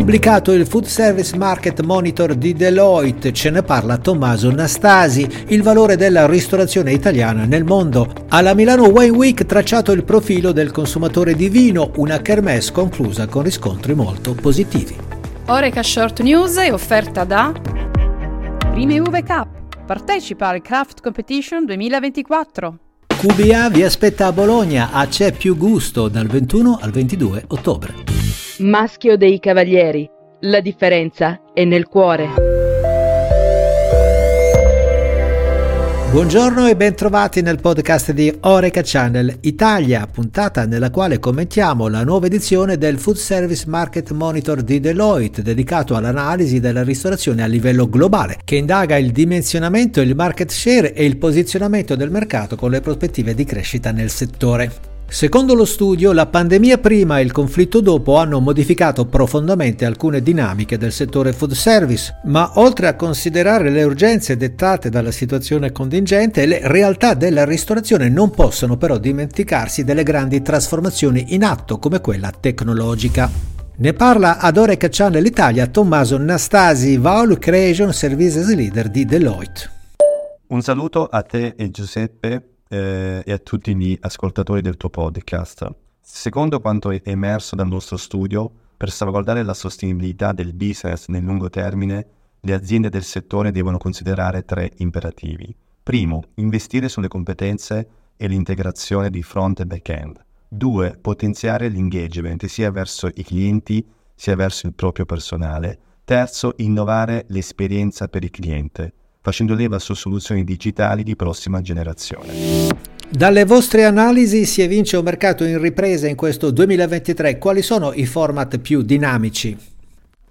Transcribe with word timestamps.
Pubblicato 0.00 0.52
il 0.52 0.66
Food 0.66 0.86
Service 0.86 1.36
Market 1.36 1.82
Monitor 1.82 2.34
di 2.34 2.54
Deloitte, 2.54 3.34
ce 3.34 3.50
ne 3.50 3.62
parla 3.62 3.98
Tommaso 3.98 4.50
Nastasi, 4.50 5.28
il 5.48 5.62
valore 5.62 5.96
della 5.96 6.26
ristorazione 6.26 6.92
italiana 6.92 7.44
nel 7.44 7.64
mondo. 7.64 8.10
Alla 8.28 8.54
Milano 8.54 8.88
Wine 8.88 9.14
Week 9.14 9.44
tracciato 9.44 9.92
il 9.92 10.02
profilo 10.02 10.52
del 10.52 10.70
consumatore 10.70 11.34
di 11.34 11.50
vino, 11.50 11.92
una 11.96 12.18
kermesse 12.22 12.72
conclusa 12.72 13.26
con 13.26 13.42
riscontri 13.42 13.92
molto 13.92 14.32
positivi. 14.32 14.96
Oreca 15.48 15.82
Short 15.82 16.20
News 16.22 16.56
è 16.56 16.72
offerta 16.72 17.24
da 17.24 17.52
Prime 18.70 19.00
Uve 19.00 19.22
Cup. 19.22 19.48
Partecipa 19.84 20.48
al 20.48 20.62
Craft 20.62 21.02
Competition 21.02 21.66
2024. 21.66 22.78
QBA 23.06 23.68
vi 23.68 23.82
aspetta 23.82 24.28
a 24.28 24.32
Bologna 24.32 24.92
a 24.92 25.06
C'è 25.06 25.32
più 25.32 25.58
gusto 25.58 26.08
dal 26.08 26.26
21 26.26 26.78
al 26.80 26.90
22 26.90 27.44
ottobre. 27.48 28.19
Maschio 28.60 29.16
dei 29.16 29.40
Cavalieri. 29.40 30.06
La 30.40 30.60
differenza 30.60 31.40
è 31.54 31.64
nel 31.64 31.86
cuore. 31.86 32.28
Buongiorno 36.10 36.66
e 36.66 36.76
bentrovati 36.76 37.40
nel 37.40 37.58
podcast 37.58 38.12
di 38.12 38.30
Oreca 38.40 38.82
Channel 38.84 39.38
Italia, 39.42 40.06
puntata 40.06 40.66
nella 40.66 40.90
quale 40.90 41.18
commentiamo 41.18 41.88
la 41.88 42.04
nuova 42.04 42.26
edizione 42.26 42.76
del 42.76 42.98
Food 42.98 43.16
Service 43.16 43.64
Market 43.66 44.10
Monitor 44.10 44.60
di 44.60 44.78
Deloitte, 44.78 45.40
dedicato 45.40 45.96
all'analisi 45.96 46.60
della 46.60 46.82
ristorazione 46.82 47.42
a 47.42 47.46
livello 47.46 47.88
globale, 47.88 48.40
che 48.44 48.56
indaga 48.56 48.98
il 48.98 49.12
dimensionamento, 49.12 50.02
il 50.02 50.14
market 50.14 50.50
share 50.50 50.92
e 50.92 51.06
il 51.06 51.16
posizionamento 51.16 51.96
del 51.96 52.10
mercato 52.10 52.56
con 52.56 52.70
le 52.70 52.82
prospettive 52.82 53.32
di 53.32 53.44
crescita 53.44 53.90
nel 53.90 54.10
settore. 54.10 54.89
Secondo 55.12 55.54
lo 55.54 55.64
studio, 55.64 56.12
la 56.12 56.26
pandemia 56.26 56.78
prima 56.78 57.18
e 57.18 57.22
il 57.22 57.32
conflitto 57.32 57.80
dopo 57.80 58.16
hanno 58.16 58.38
modificato 58.38 59.06
profondamente 59.06 59.84
alcune 59.84 60.22
dinamiche 60.22 60.78
del 60.78 60.92
settore 60.92 61.32
food 61.32 61.50
service, 61.50 62.20
ma 62.26 62.52
oltre 62.54 62.86
a 62.86 62.94
considerare 62.94 63.70
le 63.70 63.82
urgenze 63.82 64.36
dettate 64.36 64.88
dalla 64.88 65.10
situazione 65.10 65.72
contingente, 65.72 66.46
le 66.46 66.60
realtà 66.62 67.14
della 67.14 67.44
ristorazione 67.44 68.08
non 68.08 68.30
possono 68.30 68.76
però 68.76 68.98
dimenticarsi 68.98 69.82
delle 69.82 70.04
grandi 70.04 70.42
trasformazioni 70.42 71.34
in 71.34 71.42
atto 71.42 71.80
come 71.80 72.00
quella 72.00 72.30
tecnologica. 72.30 73.28
Ne 73.78 73.92
parla 73.92 74.38
ad 74.38 74.58
Oreca 74.58 74.86
Channel 74.88 75.26
Italia 75.26 75.66
Tommaso 75.66 76.18
Nastasi, 76.18 76.98
Value 76.98 77.38
Creation 77.38 77.92
Services 77.92 78.54
Leader 78.54 78.88
di 78.88 79.04
Deloitte. 79.04 79.70
Un 80.46 80.62
saluto 80.62 81.06
a 81.06 81.22
te 81.22 81.54
e 81.56 81.70
Giuseppe 81.70 82.49
eh, 82.70 83.22
e 83.24 83.32
a 83.32 83.38
tutti 83.38 83.74
gli 83.74 83.98
ascoltatori 84.00 84.62
del 84.62 84.76
tuo 84.76 84.90
podcast. 84.90 85.68
Secondo 86.00 86.60
quanto 86.60 86.90
è 86.90 87.00
emerso 87.04 87.56
dal 87.56 87.66
nostro 87.66 87.96
studio, 87.96 88.50
per 88.76 88.90
salvaguardare 88.90 89.42
la 89.42 89.54
sostenibilità 89.54 90.32
del 90.32 90.54
business 90.54 91.08
nel 91.08 91.22
lungo 91.22 91.50
termine, 91.50 92.06
le 92.40 92.54
aziende 92.54 92.88
del 92.88 93.02
settore 93.02 93.50
devono 93.50 93.76
considerare 93.76 94.44
tre 94.44 94.70
imperativi. 94.76 95.54
Primo, 95.82 96.22
investire 96.36 96.88
sulle 96.88 97.08
competenze 97.08 97.88
e 98.16 98.26
l'integrazione 98.28 99.10
di 99.10 99.22
front 99.22 99.60
e 99.60 99.66
back-end. 99.66 100.24
Due, 100.48 100.96
potenziare 101.00 101.68
l'engagement 101.68 102.46
sia 102.46 102.70
verso 102.70 103.08
i 103.12 103.24
clienti 103.24 103.86
sia 104.14 104.36
verso 104.36 104.66
il 104.66 104.74
proprio 104.74 105.04
personale. 105.04 105.78
Terzo, 106.04 106.54
innovare 106.56 107.24
l'esperienza 107.28 108.08
per 108.08 108.24
il 108.24 108.30
cliente 108.30 108.94
facendo 109.20 109.54
leva 109.54 109.78
su 109.78 109.94
soluzioni 109.94 110.44
digitali 110.44 111.02
di 111.02 111.16
prossima 111.16 111.60
generazione. 111.60 112.88
Dalle 113.08 113.44
vostre 113.44 113.84
analisi 113.84 114.46
si 114.46 114.62
evince 114.62 114.96
un 114.96 115.04
mercato 115.04 115.44
in 115.44 115.60
ripresa 115.60 116.06
in 116.06 116.16
questo 116.16 116.50
2023. 116.50 117.38
Quali 117.38 117.60
sono 117.60 117.92
i 117.92 118.06
format 118.06 118.58
più 118.58 118.82
dinamici? 118.82 119.56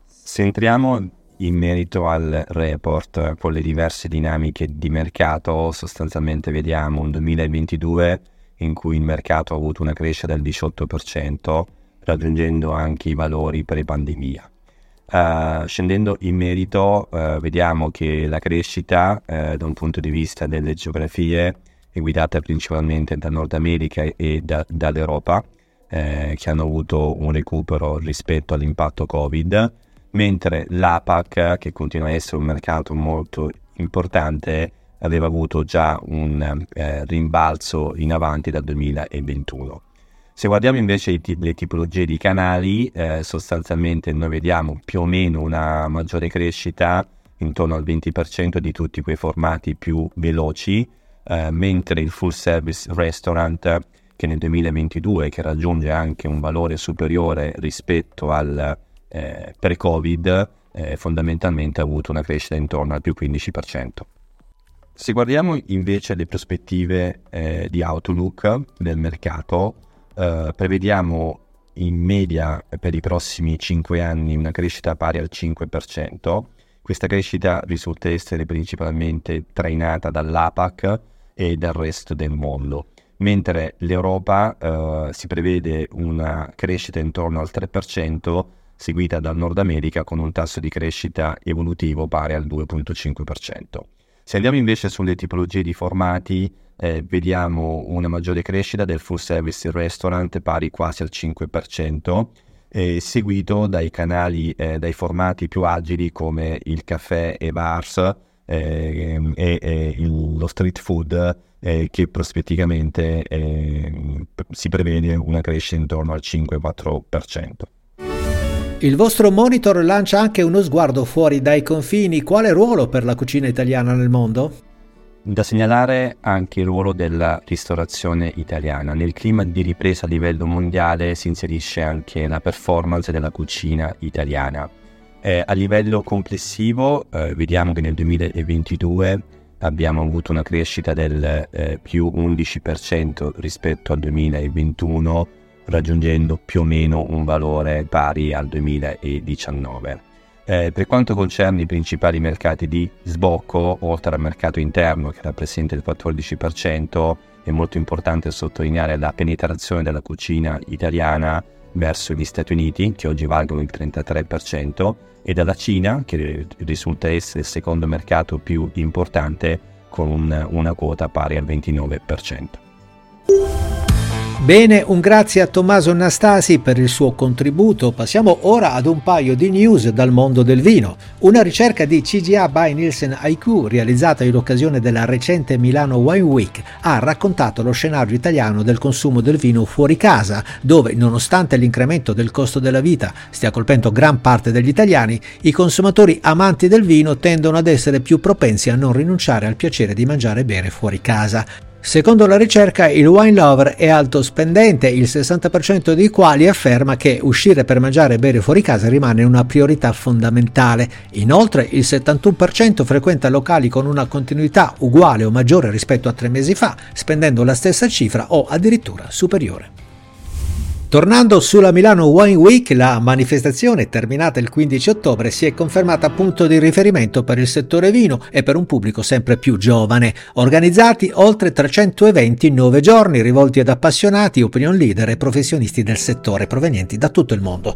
Se 0.05 0.43
entriamo 0.43 1.09
in 1.37 1.55
merito 1.55 2.07
al 2.07 2.45
report 2.47 3.37
con 3.37 3.51
le 3.51 3.61
diverse 3.61 4.07
dinamiche 4.07 4.67
di 4.69 4.89
mercato, 4.89 5.71
sostanzialmente 5.71 6.51
vediamo 6.51 7.01
un 7.01 7.11
2022 7.11 8.21
in 8.57 8.73
cui 8.73 8.95
il 8.95 9.03
mercato 9.03 9.53
ha 9.53 9.57
avuto 9.57 9.81
una 9.81 9.93
crescita 9.93 10.27
del 10.27 10.41
18%, 10.41 11.63
raggiungendo 12.01 12.71
anche 12.71 13.09
i 13.09 13.13
valori 13.13 13.63
pre-pandemia. 13.63 14.49
Uh, 15.11 15.65
scendendo 15.65 16.17
in 16.19 16.35
merito, 16.35 17.07
uh, 17.09 17.39
vediamo 17.39 17.89
che 17.89 18.27
la 18.27 18.37
crescita 18.37 19.19
uh, 19.25 19.55
da 19.55 19.65
un 19.65 19.73
punto 19.73 19.99
di 19.99 20.11
vista 20.11 20.45
delle 20.45 20.75
geografie 20.75 21.55
è 21.89 21.99
guidata 21.99 22.39
principalmente 22.41 23.17
da 23.17 23.31
Nord 23.31 23.53
America 23.53 24.03
e 24.15 24.41
da, 24.43 24.63
dall'Europa, 24.67 25.43
che 25.89 26.37
hanno 26.45 26.61
avuto 26.61 27.19
un 27.19 27.31
recupero 27.31 27.97
rispetto 27.97 28.53
all'impatto 28.53 29.07
Covid, 29.07 29.73
mentre 30.11 30.67
l'APAC, 30.69 31.57
che 31.57 31.71
continua 31.71 32.09
a 32.09 32.11
essere 32.11 32.37
un 32.37 32.43
mercato 32.43 32.93
molto 32.93 33.49
importante, 33.77 34.71
aveva 34.99 35.25
avuto 35.25 35.63
già 35.63 35.99
un 36.03 36.63
rimbalzo 37.07 37.93
in 37.95 38.13
avanti 38.13 38.51
dal 38.51 38.63
2021. 38.63 39.81
Se 40.39 40.47
guardiamo 40.47 40.77
invece 40.77 41.19
t- 41.19 41.35
le 41.37 41.53
tipologie 41.53 42.05
di 42.05 42.15
canali, 42.17 42.87
eh, 42.93 43.23
sostanzialmente 43.23 44.13
noi 44.13 44.29
vediamo 44.29 44.79
più 44.85 45.01
o 45.01 45.05
meno 45.05 45.41
una 45.41 45.89
maggiore 45.89 46.29
crescita 46.29 47.05
intorno 47.39 47.75
al 47.75 47.83
20% 47.83 48.57
di 48.59 48.71
tutti 48.71 49.01
quei 49.01 49.17
formati 49.17 49.75
più 49.75 50.09
veloci, 50.15 50.89
eh, 51.25 51.51
mentre 51.51 51.99
il 51.99 52.09
full 52.09 52.29
service 52.29 52.89
restaurant 52.93 53.79
che 54.15 54.27
nel 54.27 54.37
2022, 54.37 55.27
che 55.27 55.41
raggiunge 55.41 55.91
anche 55.91 56.29
un 56.29 56.39
valore 56.39 56.77
superiore 56.77 57.51
rispetto 57.57 58.31
al 58.31 58.77
eh, 59.09 59.53
pre-Covid, 59.59 60.49
eh, 60.71 60.95
fondamentalmente 60.95 61.81
ha 61.81 61.83
avuto 61.83 62.11
una 62.11 62.21
crescita 62.21 62.55
intorno 62.55 62.93
al 62.93 63.01
più 63.01 63.13
15%. 63.13 63.89
Se 64.93 65.11
guardiamo 65.11 65.59
invece 65.65 66.15
le 66.15 66.25
prospettive 66.25 67.23
eh, 67.29 67.67
di 67.69 67.81
outlook 67.81 68.77
del 68.77 68.97
mercato, 68.97 69.75
eh, 70.15 70.51
prevediamo 70.55 71.39
in 71.73 71.95
media 71.95 72.63
per 72.79 72.93
i 72.93 72.99
prossimi 72.99 73.57
5 73.57 74.01
anni 74.01 74.35
una 74.35 74.51
crescita 74.51 74.95
pari 74.95 75.17
al 75.17 75.29
5%. 75.31 76.43
Questa 76.81 77.07
crescita 77.07 77.61
risulta 77.65 78.09
essere 78.09 78.45
principalmente 78.45 79.45
trainata 79.53 80.09
dall'APAC 80.09 80.99
e 81.33 81.55
dal 81.55 81.73
resto 81.73 82.13
del 82.13 82.31
mondo, 82.31 82.87
mentre 83.17 83.75
l'Europa 83.79 84.57
eh, 84.57 85.09
si 85.13 85.27
prevede 85.27 85.87
una 85.91 86.51
crescita 86.55 86.99
intorno 86.99 87.39
al 87.39 87.49
3%, 87.53 88.45
seguita 88.75 89.19
dal 89.19 89.37
Nord 89.37 89.57
America 89.59 90.03
con 90.03 90.19
un 90.19 90.31
tasso 90.31 90.59
di 90.59 90.69
crescita 90.69 91.37
evolutivo 91.43 92.07
pari 92.07 92.33
al 92.33 92.45
2,5%. 92.45 93.98
Se 94.29 94.35
andiamo 94.35 94.57
invece 94.57 94.89
sulle 94.89 95.15
tipologie 95.15 95.63
di 95.63 95.73
formati, 95.73 96.53
eh, 96.77 97.01
vediamo 97.01 97.85
una 97.87 98.07
maggiore 98.07 98.43
crescita 98.43 98.85
del 98.85 98.99
full 98.99 99.15
service 99.15 99.71
restaurant 99.71 100.39
pari 100.41 100.69
quasi 100.69 101.01
al 101.01 101.09
5%, 101.11 102.27
eh, 102.67 102.99
seguito 102.99 103.65
dai 103.65 103.89
canali, 103.89 104.51
eh, 104.51 104.77
dai 104.77 104.93
formati 104.93 105.47
più 105.47 105.63
agili 105.63 106.11
come 106.11 106.59
il 106.65 106.83
caffè 106.83 107.37
e 107.39 107.51
bars 107.51 108.15
eh, 108.45 109.19
e, 109.33 109.95
lo 109.97 110.45
street 110.45 110.77
food 110.79 111.39
eh, 111.59 111.87
che 111.89 112.07
prospetticamente 112.07 113.23
eh, 113.23 114.27
si 114.51 114.69
prevede 114.69 115.15
una 115.15 115.41
crescita 115.41 115.75
intorno 115.75 116.13
al 116.13 116.21
5-4%. 116.21 117.78
Il 118.81 118.95
vostro 118.95 119.29
monitor 119.29 119.83
lancia 119.83 120.21
anche 120.21 120.41
uno 120.41 120.61
sguardo 120.61 121.03
fuori 121.03 121.41
dai 121.41 121.61
confini. 121.63 122.21
Quale 122.21 122.53
ruolo 122.53 122.87
per 122.87 123.03
la 123.03 123.13
cucina 123.13 123.45
italiana 123.45 123.93
nel 123.93 124.07
mondo? 124.07 124.53
Da 125.21 125.43
segnalare 125.43 126.15
anche 126.21 126.61
il 126.61 126.67
ruolo 126.67 126.93
della 126.93 127.41
ristorazione 127.45 128.31
italiana. 128.35 128.93
Nel 128.93 129.11
clima 129.11 129.43
di 129.43 129.63
ripresa 129.63 130.05
a 130.05 130.09
livello 130.09 130.45
mondiale 130.45 131.13
si 131.15 131.27
inserisce 131.27 131.81
anche 131.81 132.25
la 132.25 132.39
performance 132.39 133.11
della 133.11 133.31
cucina 133.31 133.93
italiana. 133.99 134.69
Eh, 135.19 135.43
a 135.45 135.51
livello 135.51 136.01
complessivo 136.01 137.03
eh, 137.11 137.33
vediamo 137.35 137.73
che 137.73 137.81
nel 137.81 137.95
2022 137.95 139.23
abbiamo 139.59 140.03
avuto 140.03 140.31
una 140.31 140.41
crescita 140.41 140.93
del 140.93 141.49
eh, 141.51 141.79
più 141.81 142.09
11% 142.15 143.31
rispetto 143.35 143.91
al 143.91 143.99
2021, 143.99 145.27
raggiungendo 145.69 146.39
più 146.43 146.61
o 146.61 146.63
meno 146.63 147.05
un 147.09 147.23
valore 147.23 147.85
pari 147.85 148.33
al 148.33 148.47
2019. 148.47 150.01
Eh, 150.45 150.71
per 150.71 150.87
quanto 150.87 151.13
concerne 151.13 151.61
i 151.61 151.65
principali 151.67 152.19
mercati 152.19 152.67
di 152.67 152.89
sbocco, 153.03 153.77
oltre 153.81 154.15
al 154.15 154.21
mercato 154.21 154.59
interno 154.59 155.11
che 155.11 155.19
rappresenta 155.21 155.75
il 155.75 155.83
14%, 155.85 157.17
è 157.43 157.51
molto 157.51 157.77
importante 157.77 158.31
sottolineare 158.31 158.97
la 158.97 159.13
penetrazione 159.13 159.83
della 159.83 160.01
cucina 160.01 160.59
italiana 160.67 161.43
verso 161.73 162.13
gli 162.13 162.25
Stati 162.25 162.53
Uniti, 162.53 162.93
che 162.93 163.07
oggi 163.07 163.25
valgono 163.27 163.61
il 163.61 163.69
33%, 163.71 164.95
e 165.21 165.33
dalla 165.33 165.53
Cina, 165.53 166.01
che 166.05 166.47
risulta 166.57 167.09
essere 167.09 167.41
il 167.41 167.45
secondo 167.45 167.85
mercato 167.85 168.39
più 168.39 168.69
importante, 168.73 169.59
con 169.89 170.09
un, 170.09 170.47
una 170.49 170.73
quota 170.73 171.09
pari 171.09 171.37
al 171.37 171.45
29%. 171.45 172.68
Bene, 174.41 174.81
un 174.87 175.01
grazie 175.01 175.41
a 175.41 175.47
Tommaso 175.47 175.91
Nastasi 175.91 176.59
per 176.59 176.77
il 176.79 176.87
suo 176.87 177.11
contributo. 177.11 177.91
Passiamo 177.91 178.37
ora 178.43 178.71
ad 178.71 178.85
un 178.85 179.03
paio 179.03 179.35
di 179.35 179.49
news 179.49 179.89
dal 179.89 180.11
mondo 180.11 180.43
del 180.43 180.61
vino. 180.61 180.95
Una 181.19 181.41
ricerca 181.41 181.83
di 181.83 182.01
CGA 182.01 182.47
by 182.47 182.73
Nielsen 182.73 183.17
IQ 183.21 183.67
realizzata 183.67 184.23
in 184.23 184.35
occasione 184.35 184.79
della 184.79 185.03
recente 185.03 185.57
Milano 185.57 185.97
Wine 185.97 186.23
Week 186.23 186.63
ha 186.81 186.99
raccontato 186.99 187.61
lo 187.61 187.73
scenario 187.73 188.15
italiano 188.15 188.63
del 188.63 188.77
consumo 188.77 189.19
del 189.19 189.35
vino 189.35 189.65
fuori 189.65 189.97
casa, 189.97 190.41
dove 190.61 190.93
nonostante 190.93 191.57
l'incremento 191.57 192.13
del 192.13 192.31
costo 192.31 192.59
della 192.59 192.81
vita 192.81 193.13
stia 193.29 193.51
colpendo 193.51 193.91
gran 193.91 194.21
parte 194.21 194.51
degli 194.53 194.69
italiani, 194.69 195.19
i 195.41 195.51
consumatori 195.51 196.17
amanti 196.23 196.69
del 196.69 196.83
vino 196.83 197.17
tendono 197.17 197.57
ad 197.57 197.67
essere 197.67 197.99
più 197.99 198.21
propensi 198.21 198.69
a 198.69 198.75
non 198.75 198.93
rinunciare 198.93 199.47
al 199.47 199.57
piacere 199.57 199.93
di 199.93 200.05
mangiare 200.05 200.39
e 200.39 200.45
bere 200.45 200.69
fuori 200.69 201.01
casa. 201.01 201.45
Secondo 201.81 202.27
la 202.27 202.35
ricerca 202.35 202.89
il 202.89 203.07
wine 203.07 203.39
lover 203.39 203.75
è 203.75 203.87
alto 203.87 204.21
spendente, 204.21 204.89
il 204.89 205.03
60% 205.03 205.93
dei 205.93 206.09
quali 206.09 206.47
afferma 206.47 206.97
che 206.97 207.19
uscire 207.21 207.63
per 207.63 207.79
mangiare 207.79 208.15
e 208.15 208.19
bere 208.19 208.41
fuori 208.41 208.61
casa 208.61 208.89
rimane 208.89 209.23
una 209.23 209.45
priorità 209.45 209.93
fondamentale. 209.93 210.87
Inoltre 211.13 211.65
il 211.71 211.81
71% 211.81 212.83
frequenta 212.83 213.29
locali 213.29 213.69
con 213.69 213.85
una 213.85 214.05
continuità 214.05 214.75
uguale 214.79 215.23
o 215.23 215.31
maggiore 215.31 215.71
rispetto 215.71 216.09
a 216.09 216.13
tre 216.13 216.27
mesi 216.27 216.53
fa, 216.53 216.75
spendendo 216.93 217.43
la 217.43 217.55
stessa 217.55 217.87
cifra 217.87 218.27
o 218.29 218.45
addirittura 218.47 219.05
superiore. 219.07 219.88
Tornando 220.89 221.39
sulla 221.39 221.71
Milano 221.71 222.07
Wine 222.07 222.33
Week, 222.33 222.71
la 222.71 222.99
manifestazione 222.99 223.89
terminata 223.89 224.39
il 224.39 224.49
15 224.49 224.89
ottobre 224.89 225.29
si 225.29 225.45
è 225.45 225.53
confermata 225.53 226.09
punto 226.09 226.47
di 226.47 226.57
riferimento 226.57 227.23
per 227.23 227.37
il 227.37 227.47
settore 227.47 227.91
vino 227.91 228.25
e 228.31 228.41
per 228.41 228.55
un 228.55 228.65
pubblico 228.65 229.03
sempre 229.03 229.37
più 229.37 229.57
giovane. 229.57 230.15
Organizzati 230.33 231.11
oltre 231.13 231.51
300 231.51 232.07
eventi 232.07 232.47
in 232.47 232.55
9 232.55 232.79
giorni 232.79 233.21
rivolti 233.21 233.59
ad 233.59 233.69
appassionati, 233.69 234.41
opinion 234.41 234.75
leader 234.75 235.09
e 235.09 235.17
professionisti 235.17 235.83
del 235.83 235.97
settore 235.97 236.47
provenienti 236.47 236.97
da 236.97 237.09
tutto 237.09 237.35
il 237.35 237.41
mondo. 237.41 237.75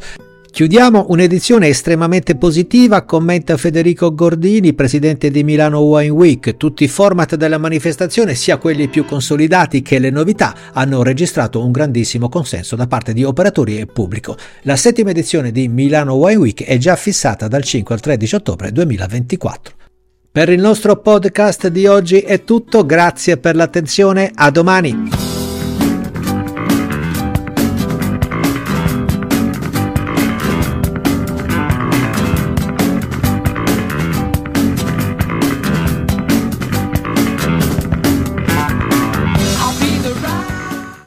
Chiudiamo 0.53 1.07
un'edizione 1.09 1.67
estremamente 1.67 2.35
positiva, 2.35 3.05
commenta 3.05 3.57
Federico 3.57 4.13
Gordini, 4.13 4.75
presidente 4.75 5.31
di 5.31 5.43
Milano 5.43 5.79
Wine 5.79 6.11
Week. 6.11 6.57
Tutti 6.57 6.83
i 6.83 6.87
format 6.87 7.33
della 7.33 7.57
manifestazione, 7.57 8.35
sia 8.35 8.57
quelli 8.57 8.87
più 8.87 9.03
consolidati 9.03 9.81
che 9.81 9.97
le 9.97 10.11
novità, 10.11 10.55
hanno 10.73 11.01
registrato 11.01 11.65
un 11.65 11.71
grandissimo 11.71 12.29
consenso 12.29 12.75
da 12.75 12.85
parte 12.85 13.13
di 13.13 13.23
operatori 13.23 13.79
e 13.79 13.87
pubblico. 13.87 14.37
La 14.61 14.75
settima 14.75 15.09
edizione 15.09 15.51
di 15.51 15.67
Milano 15.67 16.13
Wine 16.13 16.37
Week 16.37 16.63
è 16.63 16.77
già 16.77 16.95
fissata 16.97 17.47
dal 17.47 17.63
5 17.63 17.95
al 17.95 18.01
13 18.01 18.35
ottobre 18.35 18.71
2024. 18.71 19.73
Per 20.31 20.49
il 20.49 20.61
nostro 20.61 20.97
podcast 20.97 21.67
di 21.69 21.87
oggi 21.87 22.19
è 22.19 22.43
tutto, 22.43 22.85
grazie 22.85 23.37
per 23.37 23.55
l'attenzione, 23.55 24.29
a 24.31 24.51
domani! 24.51 25.22